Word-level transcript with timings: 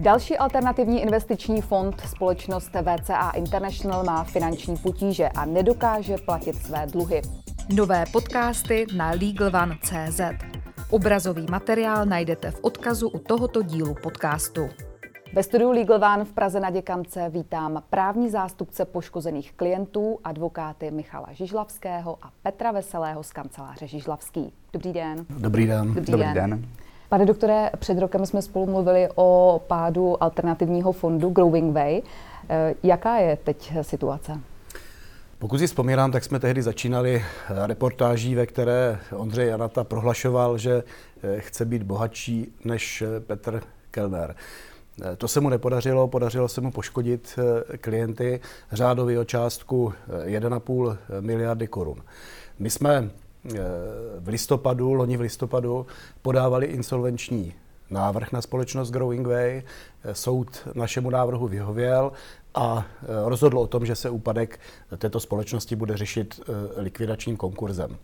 Další 0.00 0.38
alternativní 0.38 1.02
investiční 1.02 1.60
fond, 1.62 2.00
společnost 2.00 2.70
VCA 2.82 3.30
International, 3.30 4.04
má 4.04 4.24
finanční 4.24 4.76
potíže 4.76 5.28
a 5.28 5.44
nedokáže 5.44 6.16
platit 6.24 6.56
své 6.56 6.86
dluhy. 6.86 7.22
Nové 7.74 8.04
podcasty 8.12 8.86
na 8.96 9.10
LegalOne.cz. 9.10 10.20
Obrazový 10.90 11.46
materiál 11.50 12.06
najdete 12.06 12.50
v 12.50 12.60
odkazu 12.60 13.08
u 13.08 13.18
tohoto 13.18 13.62
dílu 13.62 13.94
podcastu. 14.02 14.68
Ve 15.32 15.42
studiu 15.42 15.70
Legal 15.70 16.04
One 16.14 16.24
v 16.24 16.32
Praze 16.32 16.60
na 16.60 16.70
Děkance 16.70 17.28
vítám 17.28 17.82
právní 17.90 18.30
zástupce 18.30 18.84
poškozených 18.84 19.52
klientů, 19.52 20.18
advokáty 20.24 20.90
Michala 20.90 21.28
Žižlavského 21.32 22.18
a 22.22 22.30
Petra 22.42 22.72
Veselého 22.72 23.22
z 23.22 23.32
kanceláře 23.32 23.86
Žižlavský. 23.86 24.52
Dobrý 24.72 24.92
den. 24.92 25.26
Dobrý 25.30 25.66
den. 25.66 25.94
Dobrý, 25.94 26.12
Dobrý 26.12 26.26
den. 26.26 26.34
den. 26.34 26.68
Pane 27.10 27.26
doktore, 27.26 27.70
před 27.78 27.98
rokem 27.98 28.26
jsme 28.26 28.42
spolu 28.42 28.66
mluvili 28.66 29.08
o 29.14 29.60
pádu 29.66 30.22
alternativního 30.22 30.92
fondu 30.92 31.30
Growing 31.30 31.74
Way. 31.74 32.02
Eh, 32.48 32.74
Jaká 32.82 33.16
je 33.16 33.36
teď 33.36 33.72
situace? 33.82 34.40
Pokud 35.38 35.58
si 35.58 35.66
vzpomínám, 35.66 36.12
tak 36.12 36.24
jsme 36.24 36.38
tehdy 36.38 36.62
začínali 36.62 37.24
reportáží, 37.66 38.34
ve 38.34 38.46
které 38.46 38.98
Ondřej 39.16 39.48
Janata 39.48 39.84
prohlašoval, 39.84 40.58
že 40.58 40.82
eh, 41.22 41.40
chce 41.40 41.64
být 41.64 41.82
bohatší 41.82 42.52
než 42.64 43.02
eh, 43.02 43.20
Petr 43.20 43.62
Kellner. 43.90 44.34
Eh, 45.12 45.16
To 45.16 45.28
se 45.28 45.40
mu 45.40 45.48
nepodařilo, 45.48 46.08
podařilo 46.08 46.48
se 46.48 46.60
mu 46.60 46.70
poškodit 46.70 47.38
eh, 47.72 47.76
klienty 47.78 48.40
řádově 48.72 49.18
o 49.18 49.24
částku 49.24 49.92
eh, 50.26 50.40
1,5 50.40 50.96
miliardy 51.20 51.66
korun. 51.66 52.02
My 52.58 52.70
jsme 52.70 52.96
eh, 52.96 53.10
v 54.18 54.28
listopadu, 54.28 54.92
loni 54.92 55.16
v 55.16 55.20
listopadu, 55.20 55.86
podávali 56.22 56.66
insolvenční 56.66 57.54
návrh 57.90 58.32
na 58.32 58.42
společnost 58.42 58.90
Growing 58.90 59.26
Way. 59.26 59.62
Eh, 60.04 60.14
Soud 60.14 60.68
našemu 60.74 61.10
návrhu 61.10 61.48
vyhověl 61.48 62.12
a 62.54 62.86
eh, 63.02 63.06
rozhodl 63.24 63.58
o 63.58 63.66
tom, 63.66 63.86
že 63.86 63.94
se 63.94 64.10
úpadek 64.10 64.60
této 64.98 65.20
společnosti 65.20 65.76
bude 65.76 65.96
řešit 65.96 66.40
eh, 66.40 66.80
likvidačním 66.80 67.36
konkurzem. 67.36 67.96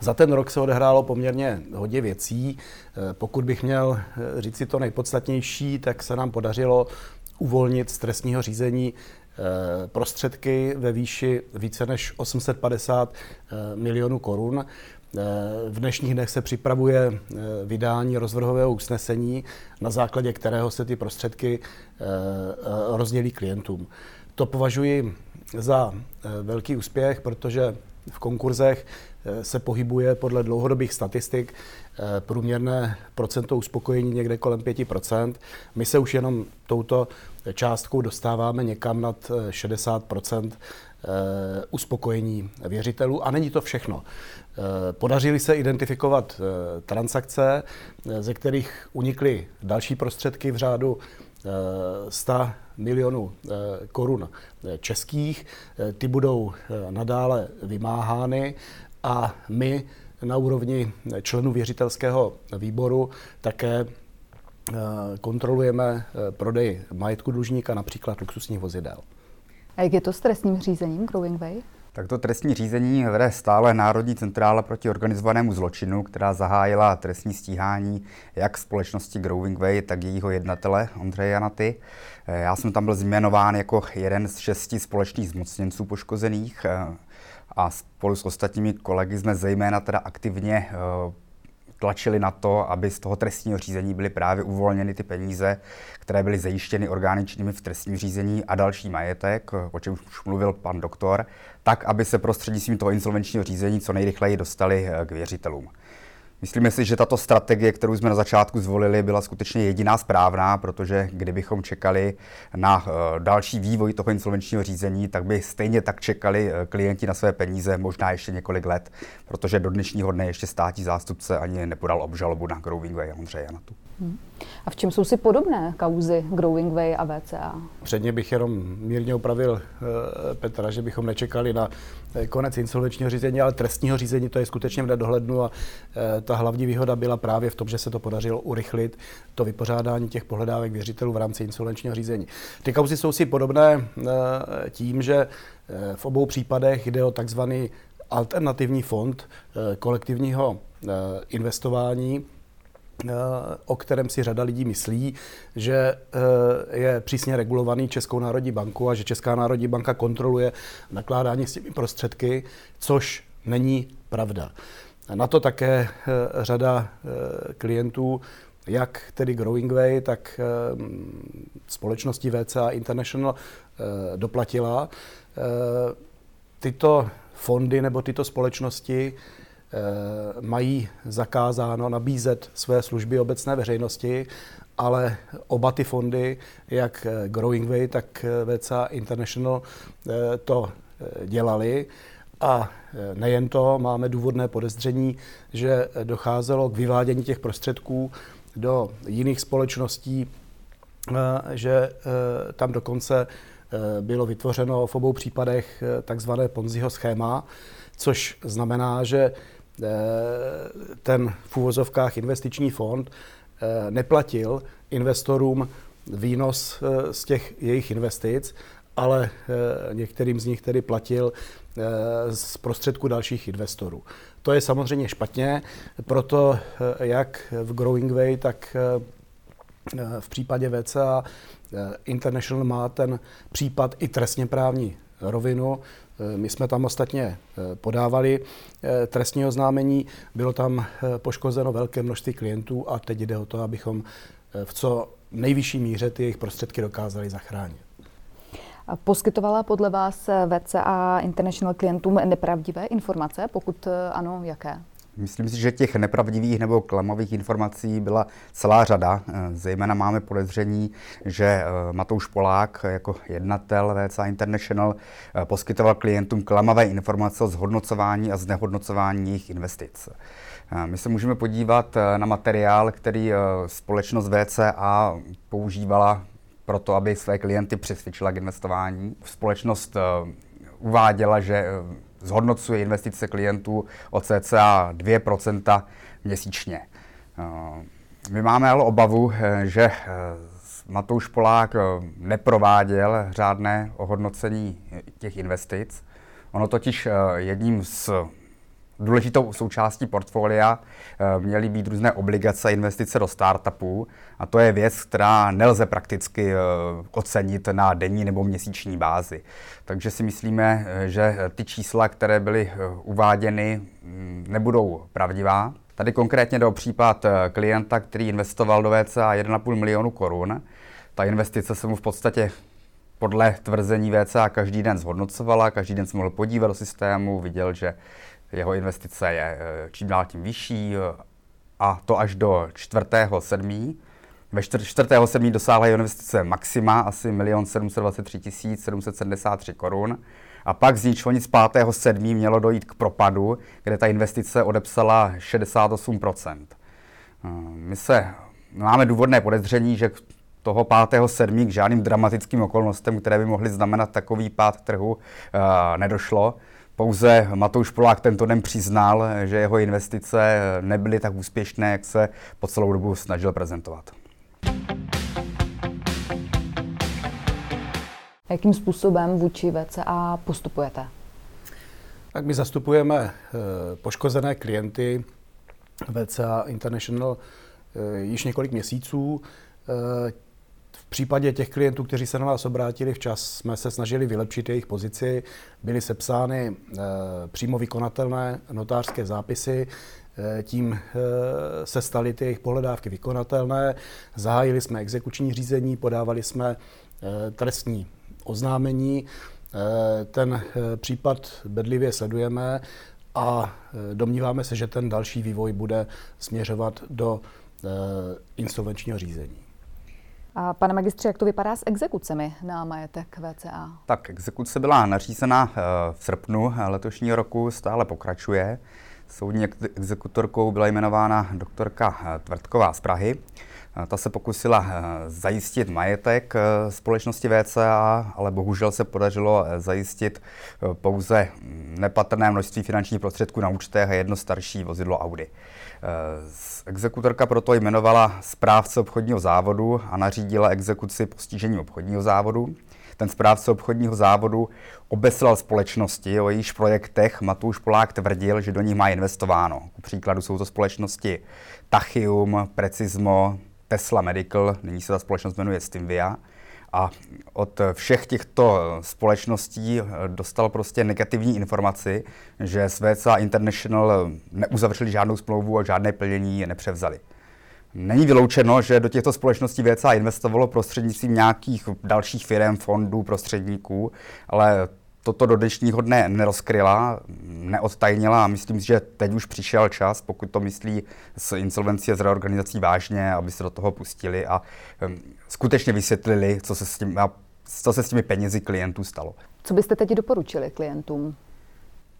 Za 0.00 0.14
ten 0.14 0.32
rok 0.32 0.50
se 0.50 0.60
odehrálo 0.60 1.02
poměrně 1.02 1.62
hodně 1.74 2.00
věcí. 2.00 2.58
Eh, 2.58 3.14
Pokud 3.14 3.44
bych 3.44 3.62
měl 3.62 4.00
eh, 4.00 4.42
říct 4.42 4.56
si 4.56 4.66
to 4.66 4.78
nejpodstatnější, 4.78 5.78
tak 5.78 6.02
se 6.02 6.16
nám 6.16 6.30
podařilo 6.30 6.86
uvolnit 7.38 7.90
z 7.90 7.98
trestního 7.98 8.42
řízení 8.42 8.94
eh, 8.94 9.21
prostředky 9.86 10.74
ve 10.76 10.92
výši 10.92 11.42
více 11.54 11.86
než 11.86 12.12
850 12.16 13.14
eh, 13.14 13.76
milionů 13.76 14.18
korun. 14.18 14.64
Eh, 14.64 15.20
V 15.68 15.80
dnešních 15.80 16.14
dnech 16.14 16.30
se 16.30 16.42
připravuje 16.42 17.12
eh, 17.12 17.36
vydání 17.64 18.18
rozvrhového 18.18 18.72
usnesení, 18.72 19.44
na 19.80 19.90
základě 19.90 20.32
kterého 20.32 20.70
se 20.70 20.84
ty 20.84 20.96
prostředky 20.96 21.60
eh, 21.60 22.04
eh, 22.04 22.96
rozdělí 22.96 23.30
klientům. 23.30 23.86
To 24.34 24.46
považuji 24.46 25.14
za 25.58 25.92
eh, 25.94 26.28
velký 26.42 26.76
úspěch, 26.76 27.20
protože 27.20 27.76
v 28.10 28.18
konkurzech 28.18 28.86
eh, 29.24 29.44
se 29.44 29.58
pohybuje 29.58 30.14
podle 30.14 30.42
dlouhodobých 30.42 30.92
statistik 30.92 31.54
eh, 31.54 32.20
průměrné 32.20 32.96
procento 33.14 33.56
uspokojení 33.56 34.10
někde 34.10 34.36
kolem 34.36 34.60
5%. 34.60 35.34
My 35.74 35.84
se 35.84 35.98
už 35.98 36.14
jenom 36.14 36.44
touto 36.66 37.08
částkou 37.54 38.00
dostáváme 38.00 38.64
někam 38.64 39.00
nad 39.00 39.30
eh, 39.30 39.50
60% 39.50 40.52
eh, 40.52 41.08
uspokojení 41.70 42.50
věřitelů. 42.68 43.26
A 43.26 43.30
není 43.30 43.50
to 43.50 43.60
všechno. 43.60 44.02
Podařili 44.92 45.40
se 45.40 45.56
identifikovat 45.56 46.40
transakce, 46.86 47.62
ze 48.20 48.34
kterých 48.34 48.88
unikly 48.92 49.48
další 49.62 49.96
prostředky 49.96 50.50
v 50.50 50.56
řádu 50.56 50.98
eh, 51.44 51.48
100 52.08 52.50
milionů 52.76 53.32
eh, 53.32 53.50
korun 53.92 54.28
eh, 54.28 54.78
českých. 54.78 55.46
Eh, 55.78 55.92
Ty 55.92 56.08
budou 56.08 56.52
nadále 56.90 57.48
vymáhány 57.62 58.54
a 59.02 59.34
my 59.48 59.86
na 60.22 60.36
úrovni 60.36 60.92
členů 61.22 61.52
věřitelského 61.52 62.32
výboru 62.58 63.10
také 63.40 63.86
kontrolujeme 65.20 66.06
prodej 66.30 66.80
majetku 66.92 67.30
dlužníka, 67.30 67.74
například 67.74 68.20
luxusních 68.20 68.58
vozidel. 68.58 68.96
A 69.76 69.82
jak 69.82 69.92
je 69.92 70.00
to 70.00 70.12
s 70.12 70.20
trestním 70.20 70.60
řízením 70.60 71.06
Growing 71.06 71.40
Way? 71.40 71.62
Tak 71.94 72.08
to 72.08 72.18
trestní 72.18 72.54
řízení 72.54 73.04
vede 73.04 73.30
stále 73.30 73.74
Národní 73.74 74.14
centrála 74.14 74.62
proti 74.62 74.90
organizovanému 74.90 75.52
zločinu, 75.52 76.02
která 76.02 76.32
zahájila 76.32 76.96
trestní 76.96 77.34
stíhání 77.34 78.04
jak 78.36 78.58
společnosti 78.58 79.18
Growing 79.18 79.58
Way, 79.58 79.82
tak 79.82 80.04
jejího 80.04 80.30
jednatele 80.30 80.88
Ondřeje 81.00 81.30
Janaty. 81.30 81.74
Eh, 82.26 82.40
Já 82.40 82.56
jsem 82.56 82.72
tam 82.72 82.84
byl 82.84 82.94
změnován 82.94 83.54
jako 83.56 83.82
jeden 83.94 84.28
z 84.28 84.38
šesti 84.38 84.80
společných 84.80 85.30
zmocněnců 85.30 85.84
poškozených 85.84 86.64
eh, 86.64 86.86
a 87.56 87.70
spolu 87.70 88.16
s 88.16 88.26
ostatními 88.26 88.72
kolegy 88.72 89.18
jsme 89.18 89.34
zejména 89.34 89.80
teda 89.80 89.98
aktivně 89.98 90.68
eh, 90.70 90.74
tlačili 91.82 92.18
na 92.18 92.30
to, 92.30 92.70
aby 92.70 92.90
z 92.90 93.00
toho 93.00 93.16
trestního 93.16 93.58
řízení 93.58 93.94
byly 93.94 94.10
právě 94.10 94.44
uvolněny 94.44 94.94
ty 94.94 95.02
peníze, 95.02 95.60
které 95.98 96.22
byly 96.22 96.38
zajištěny 96.38 96.88
orgány 96.88 97.24
činnými 97.24 97.52
v 97.52 97.60
trestním 97.60 97.96
řízení 97.96 98.44
a 98.44 98.54
další 98.54 98.90
majetek, 98.90 99.50
o 99.70 99.80
čem 99.80 99.92
už 99.92 100.24
mluvil 100.24 100.52
pan 100.52 100.80
doktor, 100.80 101.26
tak, 101.62 101.84
aby 101.84 102.04
se 102.04 102.18
prostřednictvím 102.18 102.78
toho 102.78 102.90
insolvenčního 102.90 103.44
řízení 103.44 103.80
co 103.80 103.92
nejrychleji 103.92 104.36
dostali 104.36 104.88
k 105.06 105.12
věřitelům. 105.12 105.68
Myslíme 106.42 106.70
si, 106.70 106.84
že 106.84 106.96
tato 106.96 107.16
strategie, 107.16 107.72
kterou 107.72 107.96
jsme 107.96 108.08
na 108.08 108.14
začátku 108.14 108.60
zvolili, 108.60 109.02
byla 109.02 109.20
skutečně 109.20 109.62
jediná 109.62 109.98
správná, 109.98 110.58
protože 110.58 111.08
kdybychom 111.12 111.62
čekali 111.62 112.14
na 112.56 112.84
eh, 112.86 112.90
další 113.20 113.58
vývoj 113.60 113.92
toho 113.92 114.10
insolvenčního 114.10 114.62
řízení, 114.62 115.08
tak 115.08 115.24
by 115.24 115.42
stejně 115.42 115.82
tak 115.82 116.00
čekali 116.00 116.52
eh, 116.52 116.66
klienti 116.66 117.06
na 117.06 117.14
své 117.14 117.32
peníze 117.32 117.78
možná 117.78 118.10
ještě 118.10 118.32
několik 118.32 118.66
let, 118.66 118.92
protože 119.28 119.60
do 119.60 119.70
dnešního 119.70 120.12
dne 120.12 120.26
ještě 120.26 120.46
státní 120.46 120.84
zástupce 120.84 121.38
ani 121.38 121.66
nepodal 121.66 122.02
obžalobu 122.02 122.46
na 122.46 122.58
Growing 122.58 122.94
Way 122.94 123.10
a 123.10 123.14
Ondřeje 123.14 123.44
Janatu. 123.44 123.74
A 124.66 124.70
v 124.70 124.76
čem 124.76 124.90
jsou 124.90 125.04
si 125.04 125.16
podobné 125.16 125.74
kauzy 125.78 126.24
Growing 126.30 126.72
Way 126.72 126.96
a 126.98 127.04
VCA? 127.04 127.62
Předně 127.82 128.12
bych 128.12 128.32
jenom 128.32 128.76
mírně 128.78 129.14
opravil 129.14 129.62
eh, 129.62 130.34
Petra, 130.34 130.70
že 130.70 130.82
bychom 130.82 131.06
nečekali 131.06 131.52
na 131.52 131.68
eh, 132.14 132.26
konec 132.26 132.58
insolvenčního 132.58 133.10
řízení, 133.10 133.40
ale 133.40 133.52
trestního 133.52 133.96
řízení 133.96 134.28
to 134.28 134.38
je 134.38 134.46
skutečně 134.46 134.82
v 134.82 134.86
nedohlednu 134.86 135.42
a 135.42 135.50
eh, 135.96 136.20
ta 136.20 136.36
hlavní 136.36 136.66
výhoda 136.66 136.96
byla 136.96 137.16
právě 137.16 137.50
v 137.50 137.54
tom, 137.54 137.68
že 137.68 137.78
se 137.78 137.90
to 137.90 137.98
podařilo 137.98 138.40
urychlit 138.40 138.98
to 139.34 139.44
vypořádání 139.44 140.08
těch 140.08 140.24
pohledávek 140.24 140.72
věřitelů 140.72 141.12
v 141.12 141.16
rámci 141.16 141.44
insolvenčního 141.44 141.94
řízení. 141.94 142.26
Ty 142.62 142.72
kauzy 142.72 142.96
jsou 142.96 143.12
si 143.12 143.26
podobné 143.26 143.88
tím, 144.70 145.02
že 145.02 145.26
v 145.94 146.06
obou 146.06 146.26
případech 146.26 146.86
jde 146.86 147.04
o 147.04 147.10
takzvaný 147.10 147.70
alternativní 148.10 148.82
fond 148.82 149.28
kolektivního 149.78 150.58
investování, 151.28 152.24
o 153.66 153.76
kterém 153.76 154.08
si 154.08 154.22
řada 154.22 154.42
lidí 154.42 154.64
myslí, 154.64 155.14
že 155.56 155.76
eh, 155.76 156.78
je 156.78 157.00
přísně 157.00 157.36
regulovaný 157.36 157.88
Českou 157.88 158.18
národní 158.18 158.52
banku 158.52 158.90
a 158.90 158.94
že 158.94 159.04
Česká 159.04 159.34
národní 159.34 159.68
banka 159.68 159.94
kontroluje 159.94 160.52
nakládání 160.90 161.46
s 161.46 161.52
těmi 161.52 161.70
prostředky, 161.70 162.44
což 162.78 163.24
není 163.46 163.88
pravda. 164.08 164.50
Na 165.14 165.26
to 165.26 165.40
také 165.40 165.88
eh, 165.88 166.08
řada 166.44 166.88
eh, 166.88 167.52
klientů, 167.54 168.20
jak 168.66 169.02
tedy 169.14 169.34
Growing 169.34 169.72
Way, 169.72 170.00
tak 170.00 170.40
eh, 170.40 170.44
společnosti 171.66 172.30
VCA 172.30 172.70
International 172.70 173.34
eh, 173.34 174.16
doplatila. 174.16 174.88
Eh, 175.36 176.12
Tyto 176.62 177.08
fondy 177.34 177.82
nebo 177.82 178.02
tyto 178.02 178.24
společnosti 178.24 179.12
eh, 179.16 179.20
mají 180.40 180.88
zakázáno 181.04 181.88
nabízet 181.88 182.50
své 182.54 182.82
služby 182.82 183.20
obecné 183.20 183.56
veřejnosti, 183.56 184.26
ale 184.78 185.16
oba 185.46 185.72
ty 185.72 185.84
fondy, 185.84 186.36
jak 186.70 187.06
eh, 187.06 187.28
Growing 187.28 187.68
Way, 187.68 187.88
tak 187.88 188.24
eh, 188.24 188.58
VCA 188.58 188.84
International, 188.84 189.62
eh, 190.08 190.12
to 190.44 190.68
eh, 191.00 191.26
dělali. 191.26 191.86
A 192.40 192.70
eh, 192.94 193.14
nejen 193.14 193.48
to, 193.48 193.78
máme 193.78 194.08
důvodné 194.08 194.48
podezření, 194.48 195.16
že 195.52 195.88
docházelo 196.04 196.68
k 196.68 196.76
vyvádění 196.76 197.22
těch 197.22 197.38
prostředků 197.38 198.12
do 198.56 198.90
jiných 199.06 199.40
společností, 199.40 200.26
eh, 201.10 201.14
že 201.50 201.72
eh, 201.72 202.52
tam 202.52 202.72
dokonce 202.72 203.26
eh, 203.26 203.78
bylo 204.00 204.26
vytvořeno 204.26 204.86
v 204.86 204.94
obou 204.94 205.12
případech 205.12 205.82
eh, 205.82 206.02
takzvané 206.02 206.48
Ponziho 206.48 206.90
schéma, 206.90 207.46
což 207.96 208.38
znamená, 208.44 209.04
že 209.04 209.18
eh, 209.18 209.61
ten 211.02 211.34
v 211.44 211.56
úvozovkách 211.56 212.16
investiční 212.18 212.70
fond 212.70 213.10
eh, 213.10 213.90
neplatil 213.90 214.62
investorům 214.90 215.68
výnos 216.06 216.82
eh, 216.82 217.12
z 217.12 217.24
těch 217.24 217.62
jejich 217.62 217.90
investic, 217.90 218.54
ale 218.96 219.30
eh, 219.30 219.94
některým 219.94 220.40
z 220.40 220.46
nich 220.46 220.62
tedy 220.62 220.82
platil 220.82 221.32
eh, 221.32 221.82
z 222.36 222.56
prostředku 222.56 223.08
dalších 223.08 223.48
investorů. 223.48 224.02
To 224.42 224.52
je 224.52 224.60
samozřejmě 224.60 225.08
špatně, 225.08 225.62
proto 226.06 226.58
eh, 227.00 227.06
jak 227.06 227.54
v 227.62 227.74
Growing 227.74 228.12
Way, 228.12 228.36
tak 228.36 228.76
v 230.20 230.28
případě 230.28 230.70
VCA 230.82 231.24
International 232.04 232.64
má 232.64 232.88
ten 232.88 233.20
případ 233.52 233.94
i 233.98 234.08
trestně 234.08 234.46
právní 234.46 234.96
rovinu. 235.20 235.80
My 236.36 236.48
jsme 236.48 236.68
tam 236.68 236.84
ostatně 236.84 237.38
podávali 237.74 238.40
trestní 239.06 239.46
oznámení, 239.46 240.06
bylo 240.34 240.52
tam 240.52 240.86
poškozeno 241.18 241.72
velké 241.72 242.02
množství 242.02 242.32
klientů 242.32 242.90
a 242.90 242.98
teď 242.98 243.18
jde 243.20 243.38
o 243.38 243.46
to, 243.46 243.60
abychom 243.60 244.02
v 244.64 244.74
co 244.74 245.08
nejvyšší 245.32 245.78
míře 245.78 246.10
ty 246.10 246.22
jejich 246.22 246.38
prostředky 246.38 246.80
dokázali 246.80 247.30
zachránit. 247.30 247.76
Poskytovala 249.04 249.62
podle 249.62 249.90
vás 249.90 250.30
VCA 250.48 251.18
International 251.18 251.74
klientům 251.74 252.14
nepravdivé 252.14 252.86
informace? 252.86 253.48
Pokud 253.52 253.88
ano, 254.12 254.40
jaké? 254.44 254.78
Myslím 255.16 255.48
si, 255.48 255.60
že 255.60 255.72
těch 255.72 255.96
nepravdivých 255.96 256.58
nebo 256.58 256.80
klamových 256.80 257.32
informací 257.32 258.00
byla 258.00 258.26
celá 258.52 258.84
řada. 258.84 259.22
Zejména 259.52 259.94
máme 259.94 260.20
podezření, 260.20 260.90
že 261.24 261.44
eh, 261.44 261.92
Matouš 261.92 262.26
Polák 262.26 262.86
jako 262.88 263.16
jednatel 263.28 263.94
VCA 263.94 264.26
International 264.26 264.94
eh, 265.34 265.44
poskytoval 265.44 265.94
klientům 265.94 266.42
klamavé 266.42 266.84
informace 266.84 267.44
o 267.44 267.48
zhodnocování 267.48 268.32
a 268.32 268.36
znehodnocování 268.36 269.30
jejich 269.30 269.50
investic. 269.50 270.08
Eh, 270.72 270.86
my 270.86 270.98
se 270.98 271.08
můžeme 271.08 271.34
podívat 271.34 271.96
na 272.16 272.26
materiál, 272.26 272.92
který 272.92 273.32
společnost 273.66 274.28
VCA 274.28 275.18
používala 275.48 276.24
pro 276.64 276.78
to, 276.78 276.94
aby 276.94 277.16
své 277.16 277.38
klienty 277.38 277.76
přesvědčila 277.76 278.32
k 278.32 278.36
investování. 278.36 279.16
Společnost 279.24 279.96
uváděla, 280.78 281.40
že 281.40 281.64
zhodnocuje 282.22 282.80
investice 282.80 283.28
klientů 283.28 283.84
o 284.10 284.20
cca 284.20 284.92
2% 284.92 285.82
měsíčně. 286.24 286.80
Eh, 287.38 287.84
my 288.30 288.42
máme 288.42 288.70
ale 288.70 288.82
obavu, 288.82 289.32
eh, 289.32 289.66
že 289.66 289.82
eh, 289.82 289.92
Matouš 290.88 291.26
Polák 291.26 291.76
neprováděl 292.16 293.26
řádné 293.30 293.92
ohodnocení 293.96 294.80
těch 295.18 295.36
investic. 295.36 296.04
Ono 296.52 296.68
totiž 296.68 297.08
jedním 297.36 297.84
z 297.84 298.10
důležitou 299.00 299.52
součástí 299.52 300.06
portfolia 300.06 300.78
eh, 300.78 301.40
měly 301.40 301.68
být 301.68 301.86
různé 301.86 302.12
obligace 302.12 302.72
investice 302.72 303.18
do 303.18 303.28
startupů. 303.28 304.06
A 304.38 304.46
to 304.46 304.58
je 304.58 304.72
věc, 304.72 305.04
která 305.04 305.50
nelze 305.50 305.86
prakticky 305.86 306.52
eh, 306.52 306.56
ocenit 307.10 307.68
na 307.72 307.94
denní 307.94 308.24
nebo 308.24 308.44
měsíční 308.44 308.96
bázi. 308.96 309.42
Takže 309.84 310.10
si 310.10 310.22
myslíme, 310.22 310.86
eh, 310.86 311.08
že 311.08 311.36
ty 311.54 311.64
čísla, 311.64 312.08
které 312.08 312.40
byly 312.40 312.72
uváděny, 313.02 313.80
mm, 314.02 314.44
nebudou 314.48 315.02
pravdivá. 315.12 315.74
Tady 315.94 316.12
konkrétně 316.12 316.58
do 316.58 316.72
případ 316.72 317.26
klienta, 317.52 318.00
který 318.00 318.28
investoval 318.28 318.82
do 318.82 318.90
VCA 318.90 319.34
1,5 319.34 319.76
milionu 319.76 320.10
korun. 320.10 320.62
Ta 321.14 321.24
investice 321.24 321.74
se 321.74 321.86
mu 321.86 321.96
v 321.96 322.00
podstatě 322.00 322.50
podle 323.22 323.54
tvrzení 323.62 324.10
VCA 324.10 324.48
každý 324.48 324.82
den 324.82 324.98
zhodnocovala, 324.98 325.70
každý 325.70 325.94
den 325.94 326.06
se 326.06 326.16
mohl 326.16 326.30
podívat 326.30 326.66
do 326.66 326.74
systému, 326.74 327.40
viděl, 327.40 327.74
že 327.74 327.94
jeho 328.52 328.74
investice 328.74 329.32
je 329.32 329.58
eh, 329.60 329.88
čím 329.92 330.08
dál 330.08 330.24
tím 330.24 330.42
vyšší 330.42 330.94
eh, 330.96 331.22
a 331.78 332.00
to 332.04 332.18
až 332.18 332.34
do 332.34 332.68
4.7. 332.72 333.94
Ve 334.52 334.60
4.7. 334.60 335.50
dosáhla 335.50 335.86
jeho 335.86 335.98
investice 335.98 336.44
maxima 336.44 337.00
asi 337.00 337.28
1 337.28 337.64
723 337.64 338.76
773 338.76 339.74
korun. 339.74 340.18
A 340.64 340.74
pak 340.74 340.96
z 340.96 341.04
ničeho 341.04 341.32
nic 341.32 341.48
5.7. 341.48 342.34
mělo 342.34 342.60
dojít 342.60 342.84
k 342.84 342.94
propadu, 342.94 343.58
kde 343.84 343.98
ta 343.98 344.06
investice 344.06 344.62
odepsala 344.62 345.32
68%. 345.38 346.66
Eh, 347.44 347.48
my 347.74 347.96
se 347.96 348.34
máme 348.72 349.06
důvodné 349.06 349.40
podezření, 349.40 349.96
že 349.96 350.10
toho 350.62 350.84
5.7. 350.84 351.66
k 351.66 351.70
žádným 351.70 352.02
dramatickým 352.02 352.62
okolnostem, 352.62 353.20
které 353.20 353.38
by 353.38 353.46
mohly 353.46 353.70
znamenat 353.70 354.10
takový 354.10 354.50
pád 354.50 354.80
trhu, 354.80 355.18
nedošlo. 355.96 356.54
Pouze 357.02 357.48
Matouš 357.54 357.90
Polák 357.90 358.20
tento 358.20 358.46
den 358.46 358.62
přiznal, 358.62 359.24
že 359.44 359.56
jeho 359.56 359.78
investice 359.78 360.58
nebyly 360.80 361.20
tak 361.20 361.34
úspěšné, 361.34 361.92
jak 361.92 362.04
se 362.04 362.28
po 362.58 362.66
celou 362.66 362.92
dobu 362.92 363.14
snažil 363.14 363.52
prezentovat. 363.52 364.10
Jakým 368.50 368.74
způsobem 368.74 369.38
vůči 369.38 369.70
VCA 369.70 370.36
postupujete? 370.44 371.06
Tak 372.32 372.44
my 372.44 372.54
zastupujeme 372.54 373.16
eh, 373.16 373.30
poškozené 373.96 374.54
klienty 374.54 375.24
VCA 376.08 376.64
International 376.66 377.36
eh, 377.36 378.20
již 378.20 378.44
několik 378.44 378.72
měsíců. 378.72 379.40
Eh, 381.12 381.22
případě 381.22 381.52
těch 381.52 381.68
klientů, 381.68 382.04
kteří 382.04 382.26
se 382.26 382.38
na 382.38 382.46
nás 382.46 382.64
obrátili 382.66 383.14
včas, 383.14 383.40
jsme 383.40 383.76
se 383.76 383.90
snažili 383.90 384.26
vylepšit 384.26 384.68
jejich 384.68 384.86
pozici. 384.86 385.42
Byly 385.82 386.00
sepsány 386.00 386.68
e, 386.68 386.98
přímo 387.46 387.78
vykonatelné 387.78 388.60
notářské 388.72 389.26
zápisy, 389.26 389.86
e, 390.58 390.62
tím 390.62 390.92
e, 390.92 390.98
se 391.86 392.02
staly 392.02 392.32
ty 392.32 392.44
jejich 392.44 392.60
pohledávky 392.60 393.10
vykonatelné. 393.10 393.94
Zahájili 394.36 394.80
jsme 394.80 395.00
exekuční 395.00 395.52
řízení, 395.52 395.96
podávali 395.96 396.42
jsme 396.42 396.76
trestní 397.56 398.06
oznámení. 398.44 399.26
Ten 400.30 400.62
případ 400.96 401.52
bedlivě 401.64 402.12
sledujeme 402.12 402.80
a 403.34 403.76
domníváme 404.14 404.64
se, 404.64 404.76
že 404.76 404.86
ten 404.86 405.08
další 405.08 405.42
vývoj 405.42 405.72
bude 405.72 406.06
směřovat 406.38 407.02
do 407.10 407.40
insolvenčního 408.56 409.18
řízení. 409.18 409.61
A 410.54 410.74
pane 410.74 410.94
magistře, 410.94 411.28
jak 411.28 411.38
to 411.38 411.44
vypadá 411.44 411.76
s 411.76 411.82
exekucemi 411.86 412.54
na 412.62 412.84
majetek 412.84 413.38
VCA? 413.38 413.90
Tak 414.06 414.30
exekuce 414.30 414.80
byla 414.80 415.06
nařízena 415.06 415.70
eh, 415.70 415.80
v 416.12 416.24
srpnu 416.24 416.74
letošního 416.86 417.36
roku, 417.36 417.70
stále 417.70 418.04
pokračuje. 418.04 418.78
Soudní 419.32 419.66
exekutorkou 419.96 420.72
byla 420.72 420.86
jmenována 420.86 421.48
doktorka 421.52 422.16
eh, 422.20 422.38
Tvrtková 422.38 422.92
z 422.92 423.00
Prahy. 423.00 423.38
Eh, 424.02 424.06
ta 424.06 424.16
se 424.16 424.30
pokusila 424.30 424.86
zajistit 425.26 425.90
majetek 425.90 426.54
společnosti 426.88 427.48
VCA, 427.48 428.32
ale 428.36 428.50
bohužel 428.50 428.92
se 428.92 429.04
podařilo 429.04 429.66
zajistit 429.76 430.42
pouze 430.92 431.48
nepatrné 431.98 432.50
množství 432.50 432.82
finančních 432.82 433.20
prostředků 433.20 433.60
na 433.60 433.68
účtech 433.68 434.10
a 434.10 434.14
jedno 434.14 434.36
starší 434.36 434.84
vozidlo 434.84 435.18
Audi. 435.18 435.46
Exekutorka 436.86 437.46
proto 437.46 437.74
jmenovala 437.74 438.38
správce 438.40 439.00
obchodního 439.00 439.40
závodu 439.40 440.00
a 440.10 440.16
nařídila 440.16 440.68
exekuci 440.68 441.26
postižením 441.26 441.80
obchodního 441.80 442.22
závodu. 442.22 442.74
Ten 443.22 443.28
správce 443.28 443.70
obchodního 443.70 444.16
závodu 444.16 444.68
obeslal 445.08 445.56
společnosti, 445.56 446.40
o 446.40 446.50
jejíž 446.50 446.72
projektech 446.72 447.40
Matouš 447.40 447.78
Polák 447.78 448.12
tvrdil, 448.12 448.60
že 448.60 448.72
do 448.72 448.80
nich 448.80 448.94
má 448.94 449.08
investováno. 449.08 449.88
Ku 449.92 450.00
příkladu 450.00 450.40
jsou 450.40 450.58
to 450.58 450.64
společnosti 450.64 451.38
Tachium, 451.88 452.68
Precismo, 452.74 453.58
Tesla 453.88 454.20
Medical, 454.22 454.76
nyní 454.82 455.00
se 455.00 455.12
ta 455.12 455.18
společnost 455.18 455.58
jmenuje 455.58 455.80
Stimvia. 455.80 456.36
A 456.92 457.10
od 457.52 457.80
všech 457.92 458.26
těchto 458.26 458.98
společností 459.00 460.00
dostal 460.26 460.68
prostě 460.68 461.04
negativní 461.04 461.56
informaci, 461.56 462.24
že 462.60 462.88
SVCA 462.88 463.36
International 463.36 464.30
neuzavřeli 464.52 465.10
žádnou 465.10 465.36
smlouvu 465.36 465.78
a 465.78 465.84
žádné 465.84 466.12
plnění 466.12 466.66
nepřevzali. 466.66 467.20
Není 467.94 468.26
vyloučeno, 468.26 468.82
že 468.82 469.00
do 469.00 469.08
těchto 469.08 469.32
společností 469.32 469.82
VCA 469.82 470.12
investovalo 470.12 470.66
prostřednictvím 470.66 471.34
nějakých 471.34 471.88
dalších 472.04 472.46
firm, 472.46 472.76
fondů, 472.76 473.22
prostředníků, 473.22 474.12
ale 474.48 474.88
toto 475.22 475.46
do 475.46 475.56
dnešního 475.56 476.00
dne 476.00 476.28
nerozkryla, 476.28 477.20
neodtajnila 477.42 478.44
a 478.44 478.46
myslím 478.46 478.80
že 478.80 479.00
teď 479.00 479.32
už 479.32 479.46
přišel 479.46 479.88
čas, 479.88 480.20
pokud 480.20 480.50
to 480.50 480.60
myslí 480.60 481.02
s 481.36 481.56
insolvencí 481.56 482.12
a 482.12 482.16
s 482.16 482.20
reorganizací 482.20 482.80
vážně, 482.80 483.32
aby 483.32 483.50
se 483.50 483.62
do 483.62 483.70
toho 483.70 483.90
pustili 483.90 484.46
a 484.46 484.62
um, 485.06 485.18
skutečně 485.48 485.92
vysvětlili, 485.92 486.58
co 486.62 486.74
se 486.74 486.86
s, 486.86 486.98
tím, 486.98 487.18
co 487.64 487.92
se 487.92 488.02
s 488.02 488.08
těmi 488.08 488.22
penězi 488.22 488.60
klientů 488.60 489.04
stalo. 489.04 489.34
Co 489.64 489.74
byste 489.74 489.96
teď 489.96 490.08
doporučili 490.08 490.70
klientům? 490.70 491.36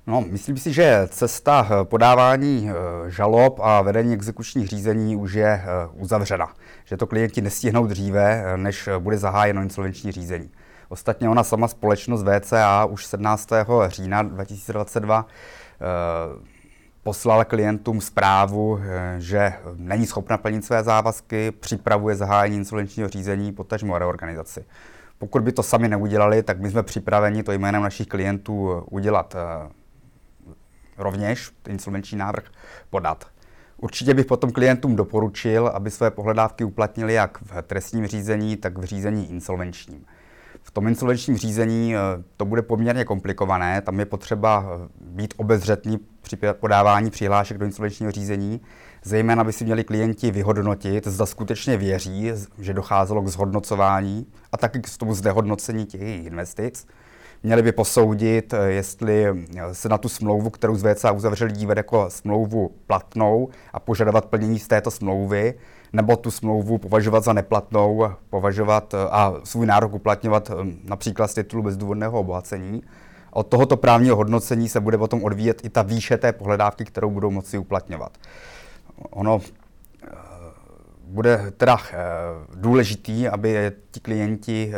No, 0.07 0.25
myslím 0.31 0.57
si, 0.57 0.73
že 0.73 1.09
cesta 1.11 1.69
eh, 1.71 1.85
podávání 1.85 2.71
eh, 2.71 3.11
žalob 3.11 3.61
a 3.63 3.83
vedení 3.83 4.15
exekučních 4.15 4.69
řízení 4.69 5.17
už 5.17 5.33
je 5.33 5.47
eh, 5.47 5.67
uzavřena. 5.93 6.53
Že 6.85 6.97
to 6.97 7.07
klienti 7.07 7.41
nestihnou 7.41 7.87
dříve, 7.87 8.45
než 8.57 8.89
bude 8.99 9.19
zahájeno 9.19 9.63
insolvenční 9.63 10.13
řízení. 10.13 10.51
Ostatně 10.89 11.29
ona 11.29 11.45
sama 11.45 11.69
společnost 11.69 12.25
VCA 12.25 12.85
už 12.85 13.07
17. 13.07 13.49
října 13.87 14.23
2022 14.23 15.27
poslala 17.03 17.45
klientům 17.45 18.01
zprávu, 18.01 18.81
že 19.19 19.53
není 19.77 20.07
schopna 20.07 20.39
plnit 20.39 20.65
své 20.65 20.83
závazky, 20.83 21.51
připravuje 21.51 22.17
zahájení 22.17 22.57
insolvenčního 22.57 23.09
řízení, 23.09 23.53
potažmo 23.53 23.99
reorganizaci. 23.99 24.65
Pokud 25.19 25.43
by 25.43 25.53
to 25.53 25.63
sami 25.63 25.89
neudělali, 25.89 26.43
tak 26.43 26.61
my 26.61 26.71
jsme 26.71 26.83
připraveni 26.83 27.43
to 27.43 27.53
jménem 27.53 27.83
našich 27.83 28.07
klientů 28.07 28.85
udělat 28.91 29.37
rovněž 30.99 31.51
insolvenční 31.69 32.19
návrh 32.19 32.45
podat. 32.91 33.27
Určitě 33.77 34.15
bych 34.15 34.27
potom 34.27 34.53
klientům 34.53 34.97
doporučil, 34.97 35.67
aby 35.67 35.91
své 35.91 36.11
pohledávky 36.11 36.65
uplatnili 36.65 37.15
jak 37.15 37.39
v 37.43 37.63
trestním 37.63 38.07
řízení, 38.07 38.57
tak 38.57 38.79
v 38.79 38.85
řízení 38.85 39.31
insolvenčním. 39.31 40.05
V 40.63 40.71
tom 40.71 40.89
insolvenčním 40.89 41.37
řízení 41.37 41.97
eh, 41.97 41.99
to 42.37 42.45
bude 42.45 42.63
poměrně 42.63 43.05
komplikované, 43.05 43.81
tam 43.81 43.99
je 43.99 44.07
potřeba 44.07 44.65
eh, 44.67 44.89
být 45.01 45.35
obezřetný 45.37 45.99
při 46.23 46.39
podávání 46.53 47.11
přihlášek 47.11 47.59
do 47.59 47.65
insolvenčního 47.65 48.13
řízení, 48.13 48.61
zejména 49.05 49.45
by 49.45 49.53
si 49.53 49.65
měli 49.65 49.85
klienti 49.85 50.31
vyhodnotit, 50.31 51.07
zda 51.07 51.27
skutečně 51.27 51.77
věří, 51.77 52.33
že 52.59 52.75
docházelo 52.75 53.23
k 53.23 53.29
zhodnocování 53.29 54.27
a 54.53 54.57
taky 54.57 54.81
k 54.81 54.99
tomu 54.99 55.15
zdehodnocení 55.15 55.87
těch 55.87 56.01
investic. 56.03 56.87
Měli 57.43 57.63
by 57.63 57.73
posoudit, 57.73 58.53
eh, 58.55 58.71
jestli 58.71 59.47
se 59.73 59.89
na 59.89 59.99
tu 59.99 60.09
smlouvu, 60.09 60.51
kterou 60.51 60.77
z 60.77 60.83
VCA 60.83 61.13
uzavřeli, 61.13 61.53
dívat 61.53 61.77
jako 61.77 62.11
smlouvu 62.11 62.71
platnou 62.87 63.49
a 63.73 63.81
požadovat 63.81 64.25
plnění 64.27 64.59
z 64.59 64.69
této 64.69 64.91
smlouvy, 64.91 65.55
nebo 65.93 66.17
tu 66.17 66.31
smlouvu 66.31 66.79
považovat 66.79 67.25
za 67.25 67.33
neplatnou, 67.33 68.09
považovat 68.31 68.95
eh, 68.95 68.97
a 69.11 69.35
svůj 69.45 69.67
nárok 69.67 69.95
uplatňovat 69.95 70.51
eh, 70.51 70.55
například 70.85 71.29
z 71.29 71.35
titulu 71.35 71.63
bezdůvodného 71.63 72.21
obohacení. 72.21 72.83
Od 73.31 73.47
tohoto 73.47 73.77
právního 73.77 74.17
hodnocení 74.17 74.69
se 74.69 74.81
bude 74.81 74.99
potom 74.99 75.25
odvíjet 75.25 75.65
i 75.65 75.69
ta 75.69 75.83
výše 75.83 76.17
té 76.17 76.33
pohledávky, 76.33 76.85
kterou 76.85 77.11
budou 77.11 77.31
moci 77.31 77.59
uplatňovat. 77.59 78.19
Ono 79.11 79.41
eh, 79.41 80.09
bude 81.05 81.53
teda 81.57 81.79
důležitý, 82.55 83.29
aby 83.29 83.73
ti 83.91 84.01
klienti 84.01 84.73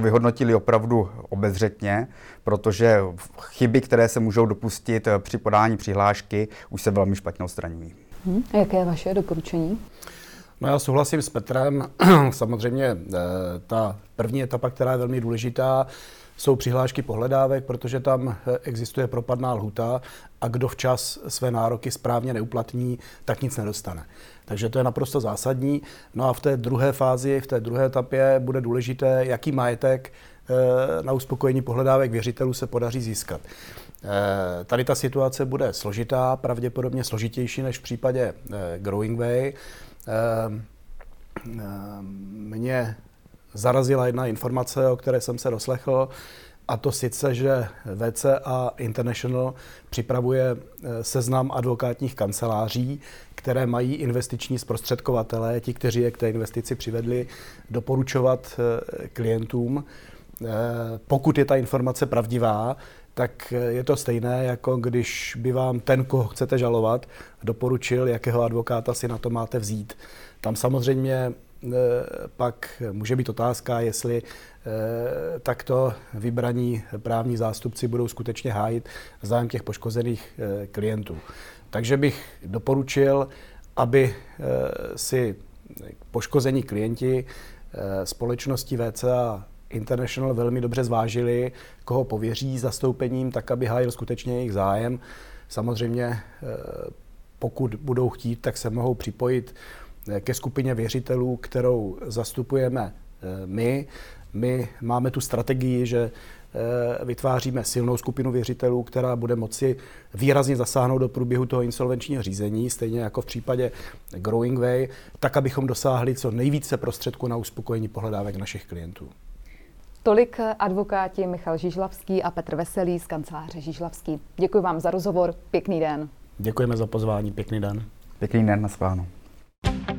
to 0.00 0.04
vyhodnotili 0.04 0.54
opravdu 0.54 1.08
obezřetně, 1.28 2.08
protože 2.44 3.00
chyby, 3.40 3.80
které 3.80 4.08
se 4.08 4.20
můžou 4.20 4.46
dopustit 4.46 5.08
při 5.18 5.38
podání 5.38 5.76
přihlášky, 5.76 6.48
už 6.70 6.82
se 6.82 6.90
velmi 6.90 7.16
špatně 7.16 7.44
odstraňují. 7.44 7.94
Hmm. 8.26 8.42
A 8.52 8.56
jaké 8.56 8.76
je 8.76 8.84
vaše 8.84 9.14
doporučení? 9.14 9.78
No 10.60 10.68
já 10.68 10.78
souhlasím 10.78 11.22
s 11.22 11.28
Petrem. 11.28 11.84
Samozřejmě 12.30 12.84
eh, 12.84 12.96
ta 13.66 13.96
první 14.16 14.42
etapa, 14.42 14.70
která 14.70 14.92
je 14.92 14.98
velmi 14.98 15.20
důležitá, 15.20 15.86
jsou 16.40 16.56
přihlášky 16.56 17.02
pohledávek, 17.02 17.64
protože 17.64 18.00
tam 18.00 18.28
eh, 18.28 18.58
existuje 18.62 19.06
propadná 19.06 19.52
lhuta 19.52 20.00
a 20.40 20.48
kdo 20.48 20.68
včas 20.68 21.18
své 21.28 21.50
nároky 21.50 21.90
správně 21.90 22.34
neuplatní, 22.34 22.98
tak 23.24 23.42
nic 23.42 23.56
nedostane. 23.56 24.04
Takže 24.44 24.68
to 24.68 24.78
je 24.78 24.84
naprosto 24.84 25.20
zásadní. 25.20 25.82
No 26.14 26.28
a 26.28 26.32
v 26.32 26.40
té 26.40 26.56
druhé 26.56 26.92
fázi, 26.92 27.40
v 27.40 27.46
té 27.46 27.60
druhé 27.60 27.86
etapě 27.86 28.36
bude 28.38 28.60
důležité, 28.60 29.26
jaký 29.26 29.52
majetek 29.52 30.12
eh, 30.12 31.02
na 31.02 31.12
uspokojení 31.12 31.62
pohledávek 31.62 32.10
věřitelů 32.10 32.52
se 32.52 32.66
podaří 32.66 33.00
získat. 33.00 33.40
Eh, 33.40 34.64
tady 34.64 34.84
ta 34.84 34.94
situace 34.94 35.44
bude 35.44 35.72
složitá, 35.72 36.36
pravděpodobně 36.36 37.04
složitější 37.04 37.62
než 37.62 37.78
v 37.78 37.82
případě 37.82 38.34
Growing 38.78 39.18
Way. 39.18 39.52
Mě 42.30 42.96
zarazila 43.54 44.06
jedna 44.06 44.26
informace, 44.26 44.88
o 44.88 44.96
které 44.96 45.20
jsem 45.20 45.38
se 45.38 45.50
doslechl, 45.50 46.08
a 46.68 46.76
to 46.76 46.92
sice, 46.92 47.34
že 47.34 47.66
VCA 47.94 48.70
International 48.76 49.54
připravuje 49.90 50.56
seznam 51.02 51.50
advokátních 51.52 52.14
kanceláří, 52.14 53.00
které 53.34 53.66
mají 53.66 53.94
investiční 53.94 54.58
zprostředkovatele, 54.58 55.60
ti, 55.60 55.74
kteří 55.74 56.00
je 56.00 56.10
k 56.10 56.16
té 56.16 56.30
investici 56.30 56.74
přivedli, 56.74 57.26
doporučovat 57.70 58.60
klientům. 59.12 59.84
Pokud 61.06 61.38
je 61.38 61.44
ta 61.44 61.56
informace 61.56 62.06
pravdivá, 62.06 62.76
tak 63.14 63.52
je 63.68 63.84
to 63.84 63.96
stejné, 63.96 64.44
jako 64.44 64.76
když 64.76 65.36
by 65.40 65.52
vám 65.52 65.80
ten, 65.80 66.04
koho 66.04 66.28
chcete 66.28 66.58
žalovat, 66.58 67.06
doporučil, 67.42 68.08
jakého 68.08 68.42
advokáta 68.42 68.94
si 68.94 69.08
na 69.08 69.18
to 69.18 69.30
máte 69.30 69.58
vzít. 69.58 69.92
Tam 70.40 70.56
samozřejmě 70.56 71.14
eh, 71.14 71.49
pak 72.36 72.82
může 72.92 73.16
být 73.16 73.28
otázka, 73.28 73.80
jestli 73.80 74.22
eh, 74.22 75.38
takto 75.38 75.92
vybraní 76.14 76.82
právní 76.98 77.36
zástupci 77.36 77.88
budou 77.88 78.08
skutečně 78.08 78.52
hájit 78.52 78.88
zájem 79.22 79.48
těch 79.48 79.62
poškozených 79.62 80.28
eh, 80.38 80.66
klientů. 80.66 81.18
Takže 81.70 81.96
bych 81.96 82.24
doporučil, 82.46 83.28
aby 83.76 84.14
si 84.96 85.36
poškození 86.10 86.62
klienti 86.62 87.24
společnosti 88.04 88.76
VCA 88.76 89.46
International 89.70 90.34
velmi 90.34 90.60
dobře 90.60 90.84
zvážili, 90.84 91.52
koho 91.84 92.04
pověří 92.04 92.58
zastoupením, 92.58 93.32
tak 93.32 93.50
aby 93.50 93.66
hájil 93.66 93.90
skutečně 93.90 94.34
jejich 94.34 94.52
zájem. 94.52 95.00
Samozřejmě, 95.48 96.04
eh, 96.04 96.20
pokud 97.38 97.74
budou 97.74 98.08
chtít, 98.08 98.36
tak 98.36 98.56
se 98.56 98.70
mohou 98.70 98.94
připojit 98.94 99.54
eh, 99.54 99.89
ke 100.20 100.34
skupině 100.34 100.74
věřitelů, 100.74 101.36
kterou 101.36 101.98
zastupujeme 102.06 102.94
eh, 102.94 103.46
my. 103.46 103.86
My 104.32 104.68
máme 104.80 105.10
tu 105.10 105.20
strategii, 105.20 105.86
že 105.86 106.10
vytváříme 107.04 107.64
silnou 107.64 107.96
skupinu 107.96 108.32
věřitelů, 108.32 108.82
která 108.82 109.16
bude 109.16 109.36
moci 109.36 109.76
výrazně 110.14 110.56
zasáhnout 110.56 110.98
do 110.98 111.08
průběhu 111.08 111.46
toho 111.46 111.62
insolvenčního 111.62 112.22
řízení, 112.22 112.70
stejně 112.70 113.00
jako 113.00 113.20
v 113.20 113.26
případě 113.26 113.72
Growing 114.10 114.58
Way, 114.58 114.88
tak, 115.20 115.36
abychom 115.36 115.66
dosáhli 115.66 116.14
co 116.14 116.30
nejvíce 116.30 116.76
prostředků 116.76 117.26
na 117.26 117.36
uspokojení 117.36 117.88
pohledávek 117.88 118.36
našich 118.36 118.66
klientů. 118.66 119.08
Tolik 120.02 120.40
advokáti 120.58 121.26
Michal 121.26 121.58
Žižlavský 121.58 122.22
a 122.22 122.30
Petr 122.30 122.56
Veselý 122.56 122.98
z 122.98 123.06
kanceláře 123.06 123.60
Žižlavský. 123.60 124.20
Děkuji 124.36 124.62
vám 124.62 124.80
za 124.80 124.90
rozhovor, 124.90 125.34
pěkný 125.50 125.80
den. 125.80 126.08
Děkujeme 126.38 126.76
za 126.76 126.86
pozvání, 126.86 127.32
pěkný 127.32 127.60
den. 127.60 127.84
Pěkný 128.18 128.46
den, 128.46 128.62
na 128.62 128.68
Bye. 129.62 129.96